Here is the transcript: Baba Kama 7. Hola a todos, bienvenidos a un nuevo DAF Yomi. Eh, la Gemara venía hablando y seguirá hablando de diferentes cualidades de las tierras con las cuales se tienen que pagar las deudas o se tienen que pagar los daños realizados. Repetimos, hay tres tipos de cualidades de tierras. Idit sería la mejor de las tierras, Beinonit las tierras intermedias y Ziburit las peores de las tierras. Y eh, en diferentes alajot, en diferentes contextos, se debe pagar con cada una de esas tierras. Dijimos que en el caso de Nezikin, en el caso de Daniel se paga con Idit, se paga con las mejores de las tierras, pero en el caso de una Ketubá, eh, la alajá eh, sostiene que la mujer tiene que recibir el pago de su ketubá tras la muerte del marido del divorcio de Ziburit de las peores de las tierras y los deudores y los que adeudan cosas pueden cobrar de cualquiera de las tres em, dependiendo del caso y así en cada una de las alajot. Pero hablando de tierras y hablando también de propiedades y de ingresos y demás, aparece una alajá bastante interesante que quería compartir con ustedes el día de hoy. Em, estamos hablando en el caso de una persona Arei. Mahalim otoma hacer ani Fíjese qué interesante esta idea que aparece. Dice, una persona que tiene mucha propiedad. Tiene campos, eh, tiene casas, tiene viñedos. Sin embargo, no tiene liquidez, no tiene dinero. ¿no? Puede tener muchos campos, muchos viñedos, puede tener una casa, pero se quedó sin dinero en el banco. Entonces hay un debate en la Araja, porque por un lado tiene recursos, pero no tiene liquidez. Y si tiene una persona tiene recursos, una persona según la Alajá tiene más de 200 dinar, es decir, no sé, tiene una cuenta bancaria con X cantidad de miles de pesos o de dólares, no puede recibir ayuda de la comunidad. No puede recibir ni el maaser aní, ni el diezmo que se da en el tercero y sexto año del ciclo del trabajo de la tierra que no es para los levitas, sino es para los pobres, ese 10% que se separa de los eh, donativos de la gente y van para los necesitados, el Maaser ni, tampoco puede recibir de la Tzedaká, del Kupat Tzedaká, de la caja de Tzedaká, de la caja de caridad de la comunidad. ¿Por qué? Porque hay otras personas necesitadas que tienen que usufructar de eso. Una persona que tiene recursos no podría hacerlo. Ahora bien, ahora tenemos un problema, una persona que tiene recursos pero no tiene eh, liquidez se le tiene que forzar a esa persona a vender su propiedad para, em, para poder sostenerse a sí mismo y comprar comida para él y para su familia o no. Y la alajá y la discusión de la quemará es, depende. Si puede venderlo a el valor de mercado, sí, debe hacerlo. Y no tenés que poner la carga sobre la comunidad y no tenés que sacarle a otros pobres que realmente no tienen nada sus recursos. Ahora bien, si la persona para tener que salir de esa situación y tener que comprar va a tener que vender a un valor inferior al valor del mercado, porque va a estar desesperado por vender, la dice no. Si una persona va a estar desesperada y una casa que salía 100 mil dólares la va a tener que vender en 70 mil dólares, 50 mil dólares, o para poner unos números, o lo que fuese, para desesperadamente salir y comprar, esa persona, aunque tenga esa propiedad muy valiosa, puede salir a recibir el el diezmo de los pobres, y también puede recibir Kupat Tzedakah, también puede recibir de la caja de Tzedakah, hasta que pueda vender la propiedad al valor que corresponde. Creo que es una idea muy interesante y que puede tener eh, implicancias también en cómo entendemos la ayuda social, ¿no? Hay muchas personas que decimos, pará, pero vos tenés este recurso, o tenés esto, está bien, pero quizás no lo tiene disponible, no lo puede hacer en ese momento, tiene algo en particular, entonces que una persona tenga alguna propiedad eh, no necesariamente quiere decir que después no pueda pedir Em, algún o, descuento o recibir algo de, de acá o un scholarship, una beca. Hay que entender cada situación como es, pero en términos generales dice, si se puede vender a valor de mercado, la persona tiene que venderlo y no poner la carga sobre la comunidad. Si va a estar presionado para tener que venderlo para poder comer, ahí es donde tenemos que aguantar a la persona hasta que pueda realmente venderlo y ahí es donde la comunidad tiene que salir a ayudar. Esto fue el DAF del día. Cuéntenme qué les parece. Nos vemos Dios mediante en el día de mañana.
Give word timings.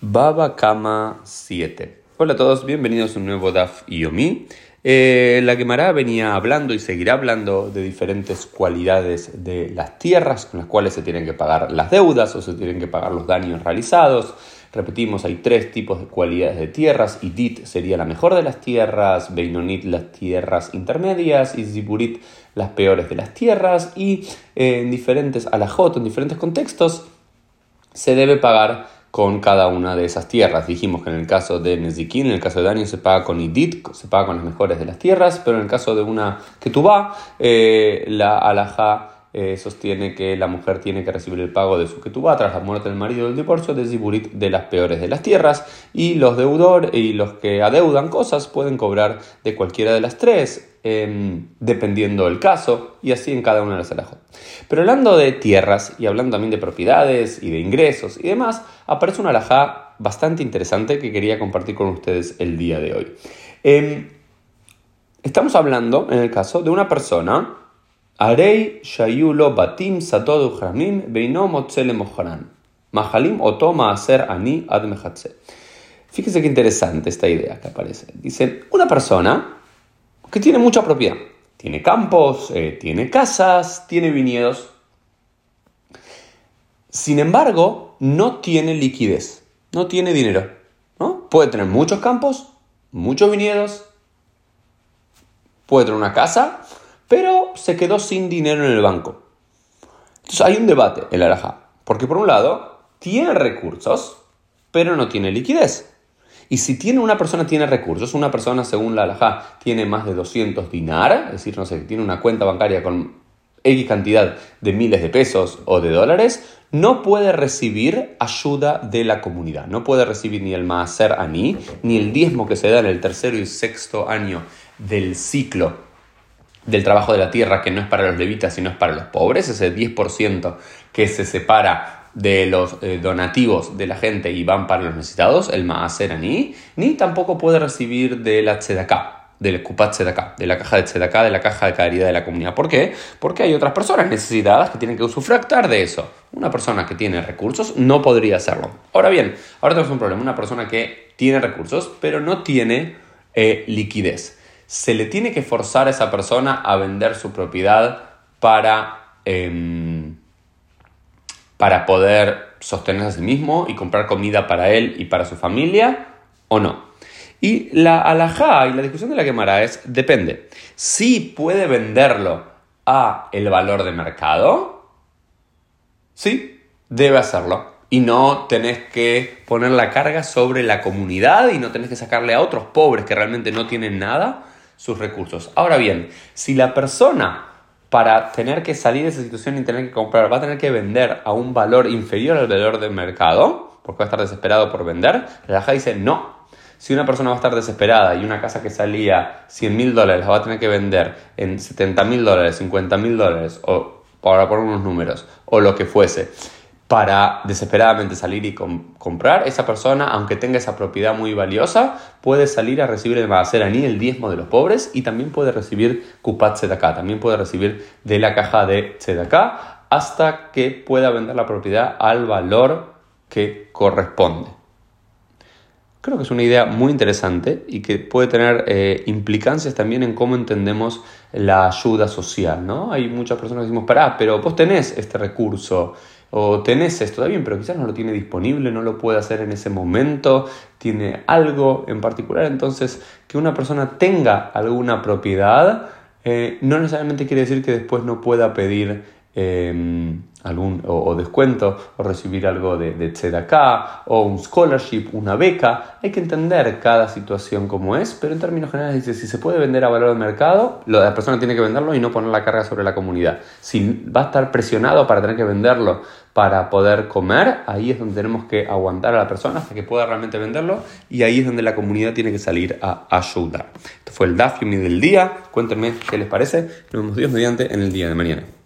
Baba 0.00 0.54
Kama 0.54 1.18
7. 1.24 2.02
Hola 2.18 2.34
a 2.34 2.36
todos, 2.36 2.64
bienvenidos 2.64 3.16
a 3.16 3.18
un 3.18 3.26
nuevo 3.26 3.50
DAF 3.50 3.82
Yomi. 3.88 4.46
Eh, 4.84 5.40
la 5.42 5.56
Gemara 5.56 5.90
venía 5.90 6.36
hablando 6.36 6.72
y 6.72 6.78
seguirá 6.78 7.14
hablando 7.14 7.68
de 7.68 7.82
diferentes 7.82 8.46
cualidades 8.46 9.42
de 9.42 9.70
las 9.70 9.98
tierras 9.98 10.46
con 10.46 10.60
las 10.60 10.68
cuales 10.68 10.94
se 10.94 11.02
tienen 11.02 11.24
que 11.24 11.32
pagar 11.32 11.72
las 11.72 11.90
deudas 11.90 12.36
o 12.36 12.42
se 12.42 12.54
tienen 12.54 12.78
que 12.78 12.86
pagar 12.86 13.10
los 13.10 13.26
daños 13.26 13.64
realizados. 13.64 14.34
Repetimos, 14.72 15.24
hay 15.24 15.40
tres 15.42 15.72
tipos 15.72 15.98
de 15.98 16.06
cualidades 16.06 16.58
de 16.60 16.68
tierras. 16.68 17.18
Idit 17.22 17.64
sería 17.64 17.96
la 17.96 18.04
mejor 18.04 18.36
de 18.36 18.44
las 18.44 18.60
tierras, 18.60 19.34
Beinonit 19.34 19.82
las 19.82 20.12
tierras 20.12 20.74
intermedias 20.74 21.58
y 21.58 21.64
Ziburit 21.64 22.22
las 22.54 22.68
peores 22.68 23.08
de 23.08 23.16
las 23.16 23.34
tierras. 23.34 23.94
Y 23.96 24.28
eh, 24.54 24.82
en 24.82 24.92
diferentes 24.92 25.48
alajot, 25.48 25.96
en 25.96 26.04
diferentes 26.04 26.38
contextos, 26.38 27.08
se 27.92 28.14
debe 28.14 28.36
pagar 28.36 28.97
con 29.18 29.40
cada 29.40 29.66
una 29.66 29.96
de 29.96 30.04
esas 30.04 30.28
tierras. 30.28 30.68
Dijimos 30.68 31.02
que 31.02 31.10
en 31.10 31.16
el 31.16 31.26
caso 31.26 31.58
de 31.58 31.76
Nezikin, 31.76 32.26
en 32.26 32.34
el 32.34 32.40
caso 32.40 32.60
de 32.60 32.66
Daniel 32.66 32.86
se 32.86 32.98
paga 32.98 33.24
con 33.24 33.40
Idit, 33.40 33.92
se 33.92 34.06
paga 34.06 34.26
con 34.26 34.36
las 34.36 34.44
mejores 34.44 34.78
de 34.78 34.84
las 34.84 35.00
tierras, 35.00 35.42
pero 35.44 35.56
en 35.56 35.64
el 35.64 35.68
caso 35.68 35.96
de 35.96 36.02
una 36.02 36.38
Ketubá, 36.60 37.16
eh, 37.40 38.04
la 38.06 38.38
alajá 38.38 39.24
eh, 39.32 39.56
sostiene 39.56 40.14
que 40.14 40.36
la 40.36 40.46
mujer 40.46 40.78
tiene 40.78 41.02
que 41.02 41.10
recibir 41.10 41.40
el 41.40 41.52
pago 41.52 41.80
de 41.80 41.88
su 41.88 42.00
ketubá 42.00 42.36
tras 42.36 42.54
la 42.54 42.60
muerte 42.60 42.90
del 42.90 42.96
marido 42.96 43.26
del 43.26 43.34
divorcio 43.34 43.74
de 43.74 43.86
Ziburit 43.86 44.30
de 44.34 44.50
las 44.50 44.66
peores 44.66 45.00
de 45.00 45.08
las 45.08 45.22
tierras 45.22 45.66
y 45.92 46.14
los 46.14 46.36
deudores 46.36 46.94
y 46.94 47.12
los 47.12 47.34
que 47.34 47.60
adeudan 47.60 48.10
cosas 48.10 48.46
pueden 48.46 48.76
cobrar 48.76 49.18
de 49.42 49.56
cualquiera 49.56 49.92
de 49.92 50.00
las 50.00 50.16
tres 50.16 50.67
em, 50.82 51.48
dependiendo 51.60 52.24
del 52.24 52.38
caso 52.38 52.96
y 53.02 53.12
así 53.12 53.32
en 53.32 53.42
cada 53.42 53.62
una 53.62 53.72
de 53.72 53.78
las 53.78 53.92
alajot. 53.92 54.18
Pero 54.68 54.82
hablando 54.82 55.16
de 55.16 55.32
tierras 55.32 55.94
y 55.98 56.06
hablando 56.06 56.36
también 56.36 56.50
de 56.50 56.58
propiedades 56.58 57.42
y 57.42 57.50
de 57.50 57.58
ingresos 57.58 58.18
y 58.18 58.28
demás, 58.28 58.62
aparece 58.86 59.20
una 59.20 59.30
alajá 59.30 59.94
bastante 59.98 60.42
interesante 60.42 60.98
que 60.98 61.12
quería 61.12 61.38
compartir 61.38 61.74
con 61.74 61.88
ustedes 61.88 62.36
el 62.38 62.56
día 62.56 62.78
de 62.80 62.94
hoy. 62.94 63.12
Em, 63.62 64.08
estamos 65.22 65.54
hablando 65.54 66.08
en 66.10 66.18
el 66.18 66.30
caso 66.30 66.62
de 66.62 66.70
una 66.70 66.88
persona 66.88 67.54
Arei. 68.18 68.82
Mahalim 72.90 73.40
otoma 73.40 73.92
hacer 73.92 74.22
ani 74.28 74.66
Fíjese 76.10 76.40
qué 76.40 76.46
interesante 76.48 77.10
esta 77.10 77.28
idea 77.28 77.60
que 77.60 77.68
aparece. 77.68 78.06
Dice, 78.14 78.64
una 78.70 78.88
persona 78.88 79.57
que 80.30 80.40
tiene 80.40 80.58
mucha 80.58 80.82
propiedad. 80.82 81.16
Tiene 81.56 81.82
campos, 81.82 82.50
eh, 82.54 82.78
tiene 82.80 83.10
casas, 83.10 83.86
tiene 83.88 84.10
viñedos. 84.10 84.70
Sin 86.90 87.18
embargo, 87.18 87.96
no 87.98 88.36
tiene 88.36 88.74
liquidez, 88.74 89.42
no 89.72 89.86
tiene 89.86 90.12
dinero. 90.12 90.50
¿no? 90.98 91.28
Puede 91.28 91.50
tener 91.50 91.66
muchos 91.66 92.00
campos, 92.00 92.48
muchos 92.92 93.30
viñedos, 93.30 93.84
puede 95.66 95.86
tener 95.86 95.98
una 95.98 96.14
casa, 96.14 96.62
pero 97.08 97.52
se 97.56 97.76
quedó 97.76 97.98
sin 97.98 98.28
dinero 98.28 98.64
en 98.64 98.72
el 98.72 98.82
banco. 98.82 99.22
Entonces 100.18 100.40
hay 100.40 100.56
un 100.56 100.66
debate 100.66 101.02
en 101.10 101.20
la 101.20 101.26
Araja, 101.26 101.68
porque 101.84 102.06
por 102.06 102.18
un 102.18 102.26
lado 102.26 102.78
tiene 102.98 103.34
recursos, 103.34 104.18
pero 104.70 104.96
no 104.96 105.08
tiene 105.08 105.30
liquidez. 105.30 105.92
Y 106.48 106.58
si 106.58 106.78
tiene 106.78 107.00
una 107.00 107.18
persona 107.18 107.46
tiene 107.46 107.66
recursos, 107.66 108.14
una 108.14 108.30
persona 108.30 108.64
según 108.64 108.94
la 108.96 109.02
Alajá 109.02 109.58
tiene 109.62 109.84
más 109.84 110.06
de 110.06 110.14
200 110.14 110.70
dinar, 110.70 111.24
es 111.26 111.32
decir, 111.32 111.58
no 111.58 111.66
sé, 111.66 111.80
tiene 111.80 112.02
una 112.02 112.20
cuenta 112.20 112.44
bancaria 112.44 112.82
con 112.82 113.12
X 113.62 113.86
cantidad 113.86 114.36
de 114.60 114.72
miles 114.72 115.02
de 115.02 115.08
pesos 115.08 115.58
o 115.66 115.80
de 115.80 115.90
dólares, 115.90 116.58
no 116.70 117.02
puede 117.02 117.32
recibir 117.32 118.16
ayuda 118.18 118.78
de 118.78 119.04
la 119.04 119.20
comunidad. 119.20 119.66
No 119.66 119.84
puede 119.84 120.04
recibir 120.04 120.42
ni 120.42 120.54
el 120.54 120.64
maaser 120.64 121.12
aní, 121.12 121.56
ni 121.82 121.96
el 121.96 122.12
diezmo 122.12 122.46
que 122.46 122.56
se 122.56 122.70
da 122.70 122.80
en 122.80 122.86
el 122.86 123.00
tercero 123.00 123.36
y 123.36 123.46
sexto 123.46 124.08
año 124.08 124.42
del 124.78 125.16
ciclo 125.16 125.88
del 126.68 126.84
trabajo 126.84 127.12
de 127.12 127.18
la 127.18 127.30
tierra 127.30 127.62
que 127.62 127.70
no 127.70 127.80
es 127.80 127.86
para 127.86 128.06
los 128.08 128.18
levitas, 128.18 128.54
sino 128.54 128.68
es 128.68 128.76
para 128.76 128.94
los 128.94 129.04
pobres, 129.04 129.48
ese 129.48 129.74
10% 129.74 130.56
que 130.92 131.08
se 131.08 131.24
separa 131.24 131.97
de 132.18 132.46
los 132.46 132.76
eh, 132.82 132.98
donativos 133.00 133.76
de 133.78 133.86
la 133.86 133.96
gente 133.96 134.30
y 134.32 134.44
van 134.44 134.66
para 134.66 134.82
los 134.82 134.94
necesitados, 134.94 135.48
el 135.50 135.64
Maaser 135.64 136.18
ni, 136.18 136.54
tampoco 136.94 137.38
puede 137.38 137.58
recibir 137.58 138.18
de 138.18 138.42
la 138.42 138.58
Tzedaká, 138.58 139.28
del 139.38 139.62
Kupat 139.62 139.92
Tzedaká, 139.92 140.34
de 140.36 140.46
la 140.46 140.58
caja 140.58 140.76
de 140.76 140.82
Tzedaká, 140.82 141.22
de 141.22 141.30
la 141.30 141.40
caja 141.40 141.66
de 141.66 141.74
caridad 141.74 142.06
de 142.06 142.12
la 142.12 142.24
comunidad. 142.24 142.54
¿Por 142.54 142.68
qué? 142.68 142.94
Porque 143.18 143.44
hay 143.44 143.54
otras 143.54 143.72
personas 143.72 144.08
necesitadas 144.08 144.70
que 144.70 144.78
tienen 144.78 144.96
que 144.96 145.04
usufructar 145.04 145.68
de 145.68 145.82
eso. 145.82 146.10
Una 146.32 146.50
persona 146.50 146.86
que 146.86 146.94
tiene 146.94 147.22
recursos 147.22 147.76
no 147.76 148.02
podría 148.02 148.36
hacerlo. 148.36 148.70
Ahora 148.92 149.08
bien, 149.08 149.36
ahora 149.60 149.74
tenemos 149.74 149.92
un 149.92 149.98
problema, 149.98 150.20
una 150.20 150.34
persona 150.34 150.66
que 150.68 151.12
tiene 151.16 151.40
recursos 151.40 151.90
pero 152.00 152.20
no 152.20 152.42
tiene 152.42 152.96
eh, 153.34 153.64
liquidez 153.68 154.38
se 154.68 154.92
le 154.92 155.06
tiene 155.06 155.32
que 155.32 155.40
forzar 155.40 155.86
a 155.86 155.90
esa 155.90 156.10
persona 156.10 156.54
a 156.54 156.76
vender 156.76 157.14
su 157.14 157.32
propiedad 157.32 158.02
para, 158.38 159.14
em, 159.24 159.97
para 161.58 161.84
poder 161.84 162.54
sostenerse 162.60 163.08
a 163.08 163.12
sí 163.12 163.20
mismo 163.20 163.66
y 163.68 163.74
comprar 163.74 164.06
comida 164.06 164.46
para 164.46 164.70
él 164.70 164.94
y 164.98 165.04
para 165.04 165.26
su 165.26 165.36
familia 165.36 166.06
o 166.48 166.60
no. 166.60 166.88
Y 167.40 167.68
la 167.72 168.00
alajá 168.00 168.66
y 168.66 168.72
la 168.72 168.82
discusión 168.82 169.10
de 169.10 169.16
la 169.16 169.24
quemará 169.24 169.62
es, 169.62 169.80
depende. 169.84 170.48
Si 170.74 171.20
puede 171.20 171.66
venderlo 171.66 172.44
a 172.86 173.28
el 173.32 173.48
valor 173.50 173.84
de 173.84 173.92
mercado, 173.92 174.86
sí, 176.14 176.60
debe 176.88 177.18
hacerlo. 177.18 177.76
Y 177.90 178.00
no 178.00 178.46
tenés 178.48 178.78
que 178.78 179.42
poner 179.46 179.70
la 179.70 179.90
carga 179.90 180.22
sobre 180.22 180.62
la 180.62 180.80
comunidad 180.80 181.50
y 181.50 181.58
no 181.58 181.70
tenés 181.70 181.88
que 181.88 181.96
sacarle 181.96 182.34
a 182.34 182.40
otros 182.40 182.64
pobres 182.72 183.04
que 183.04 183.14
realmente 183.14 183.52
no 183.52 183.66
tienen 183.66 183.98
nada 183.98 184.44
sus 184.76 184.98
recursos. 184.98 185.50
Ahora 185.54 185.76
bien, 185.76 186.10
si 186.34 186.54
la 186.54 186.74
persona 186.74 187.47
para 187.90 188.32
tener 188.32 188.62
que 188.62 188.74
salir 188.74 189.04
de 189.04 189.08
esa 189.08 189.22
situación 189.22 189.56
y 189.58 189.62
tener 189.62 189.86
que 189.86 189.92
comprar 189.92 190.30
va 190.30 190.38
a 190.38 190.40
tener 190.40 190.58
que 190.58 190.70
vender 190.70 191.22
a 191.24 191.32
un 191.32 191.54
valor 191.54 191.88
inferior 191.88 192.36
al 192.36 192.46
valor 192.46 192.80
del 192.80 192.90
mercado, 192.90 193.78
porque 193.82 194.00
va 194.00 194.04
a 194.04 194.08
estar 194.08 194.20
desesperado 194.20 194.70
por 194.70 194.84
vender, 194.84 195.26
la 195.46 195.60
dice 195.60 195.94
no. 195.94 196.36
Si 196.76 196.94
una 196.94 197.04
persona 197.04 197.30
va 197.30 197.36
a 197.36 197.38
estar 197.38 197.54
desesperada 197.54 198.14
y 198.14 198.24
una 198.24 198.40
casa 198.40 198.62
que 198.62 198.70
salía 198.70 199.44
100 199.48 199.76
mil 199.76 199.94
dólares 199.94 200.24
la 200.24 200.30
va 200.30 200.36
a 200.36 200.42
tener 200.42 200.60
que 200.60 200.68
vender 200.68 201.16
en 201.36 201.58
70 201.58 202.04
mil 202.04 202.24
dólares, 202.24 202.56
50 202.56 202.96
mil 202.98 203.16
dólares, 203.16 203.60
o 203.64 204.02
para 204.20 204.48
poner 204.48 204.64
unos 204.64 204.82
números, 204.82 205.26
o 205.46 205.60
lo 205.60 205.74
que 205.74 205.86
fuese, 205.86 206.30
para 206.88 207.42
desesperadamente 207.44 208.16
salir 208.16 208.46
y 208.46 208.54
comprar, 208.54 209.46
esa 209.46 209.66
persona, 209.66 210.08
aunque 210.08 210.36
tenga 210.36 210.56
esa 210.56 210.74
propiedad 210.74 211.14
muy 211.14 211.34
valiosa, 211.34 211.98
puede 212.22 212.46
salir 212.46 212.80
a 212.80 212.86
recibir 212.86 213.18
el 213.18 213.30
el 213.30 213.98
diezmo 213.98 214.30
de 214.30 214.36
los 214.36 214.48
pobres, 214.48 214.90
y 214.94 215.02
también 215.02 215.30
puede 215.30 215.52
recibir 215.52 216.16
Kupat 216.22 216.54
Tzedakah, 216.54 216.94
también 216.94 217.20
puede 217.20 217.36
recibir 217.36 217.86
de 218.04 218.18
la 218.18 218.34
caja 218.34 218.64
de 218.64 218.96
Tzedakah, 218.98 219.84
hasta 219.90 220.50
que 220.50 220.70
pueda 220.70 221.10
vender 221.10 221.36
la 221.36 221.44
propiedad 221.44 221.94
al 221.98 222.24
valor 222.24 222.94
que 223.28 223.68
corresponde. 223.72 224.48
Creo 226.00 226.16
que 226.16 226.22
es 226.22 226.30
una 226.30 226.42
idea 226.42 226.64
muy 226.64 226.90
interesante 226.90 227.64
y 227.68 227.82
que 227.82 227.98
puede 227.98 228.28
tener 228.28 228.64
eh, 228.66 229.02
implicancias 229.06 229.74
también 229.74 230.02
en 230.02 230.14
cómo 230.14 230.36
entendemos 230.36 231.02
la 231.32 231.66
ayuda 231.66 232.08
social, 232.08 232.66
¿no? 232.66 232.92
Hay 232.92 233.08
muchas 233.08 233.36
personas 233.36 233.62
que 233.62 233.66
decimos, 233.66 233.84
pará, 233.86 234.16
pero 234.16 234.40
vos 234.40 234.56
tenés 234.56 234.96
este 234.96 235.18
recurso, 235.18 235.94
o 236.30 236.62
tenés 236.62 237.00
esto, 237.00 237.22
está 237.22 237.26
bien, 237.26 237.44
pero 237.44 237.58
quizás 237.58 237.76
no 237.76 237.86
lo 237.86 237.94
tiene 237.94 238.12
disponible, 238.12 238.70
no 238.70 238.82
lo 238.82 238.98
puede 238.98 239.18
hacer 239.18 239.40
en 239.40 239.52
ese 239.52 239.70
momento, 239.70 240.46
tiene 240.78 241.22
algo 241.26 241.84
en 241.88 242.00
particular, 242.00 242.44
entonces 242.44 243.02
que 243.26 243.38
una 243.38 243.54
persona 243.54 243.98
tenga 243.98 244.38
alguna 244.38 245.02
propiedad 245.02 245.88
eh, 246.24 246.58
no 246.60 246.78
necesariamente 246.78 247.26
quiere 247.26 247.42
decir 247.42 247.64
que 247.64 247.72
después 247.72 248.02
no 248.02 248.20
pueda 248.20 248.52
pedir 248.52 249.04
Em, 249.34 250.22
algún 250.42 250.82
o, 250.86 251.14
descuento 251.14 251.76
o 251.96 252.02
recibir 252.02 252.46
algo 252.46 252.76
de, 252.76 252.92
de 252.94 253.36
acá 253.36 254.02
o 254.06 254.22
un 254.22 254.38
scholarship, 254.38 255.10
una 255.12 255.36
beca. 255.36 255.98
Hay 256.02 256.10
que 256.10 256.20
entender 256.20 256.80
cada 256.80 257.08
situación 257.08 257.68
como 257.68 257.96
es, 257.96 258.14
pero 258.14 258.32
en 258.32 258.40
términos 258.40 258.70
generales 258.70 259.06
dice, 259.06 259.20
si 259.20 259.26
se 259.26 259.38
puede 259.38 259.58
vender 259.58 259.84
a 259.84 259.88
valor 259.88 260.10
de 260.10 260.14
mercado, 260.14 260.80
la 260.86 261.14
persona 261.14 261.38
tiene 261.38 261.54
que 261.54 261.60
venderlo 261.60 261.94
y 261.94 262.00
no 262.00 262.10
poner 262.10 262.30
la 262.30 262.44
carga 262.44 262.64
sobre 262.64 262.82
la 262.82 262.94
comunidad. 262.94 263.40
Si 263.60 264.04
va 264.04 264.22
a 264.22 264.24
estar 264.24 264.50
presionado 264.50 265.06
para 265.06 265.20
tener 265.20 265.36
que 265.36 265.44
venderlo 265.44 266.02
para 266.32 266.70
poder 266.70 267.08
comer, 267.08 267.58
ahí 267.66 267.90
es 267.90 267.98
donde 267.98 268.14
tenemos 268.14 268.44
que 268.46 268.66
aguantar 268.66 269.14
a 269.14 269.18
la 269.18 269.28
persona 269.28 269.60
hasta 269.60 269.74
que 269.74 269.82
pueda 269.82 270.06
realmente 270.06 270.38
venderlo 270.38 270.80
y 271.10 271.22
ahí 271.22 271.40
es 271.40 271.46
donde 271.46 271.62
la 271.62 271.74
comunidad 271.74 272.12
tiene 272.12 272.32
que 272.32 272.38
salir 272.38 272.78
a 272.80 273.06
ayudar. 273.10 273.70
Esto 273.98 274.12
fue 274.12 274.26
el 274.26 274.36
DAF 274.36 274.60
del 274.60 275.00
día. 275.00 275.32
Cuéntenme 275.50 275.94
qué 276.08 276.16
les 276.16 276.28
parece. 276.28 276.62
Nos 276.92 277.02
vemos 277.02 277.16
Dios 277.16 277.30
mediante 277.30 277.72
en 277.72 277.82
el 277.82 277.92
día 277.92 278.08
de 278.08 278.14
mañana. 278.14 278.57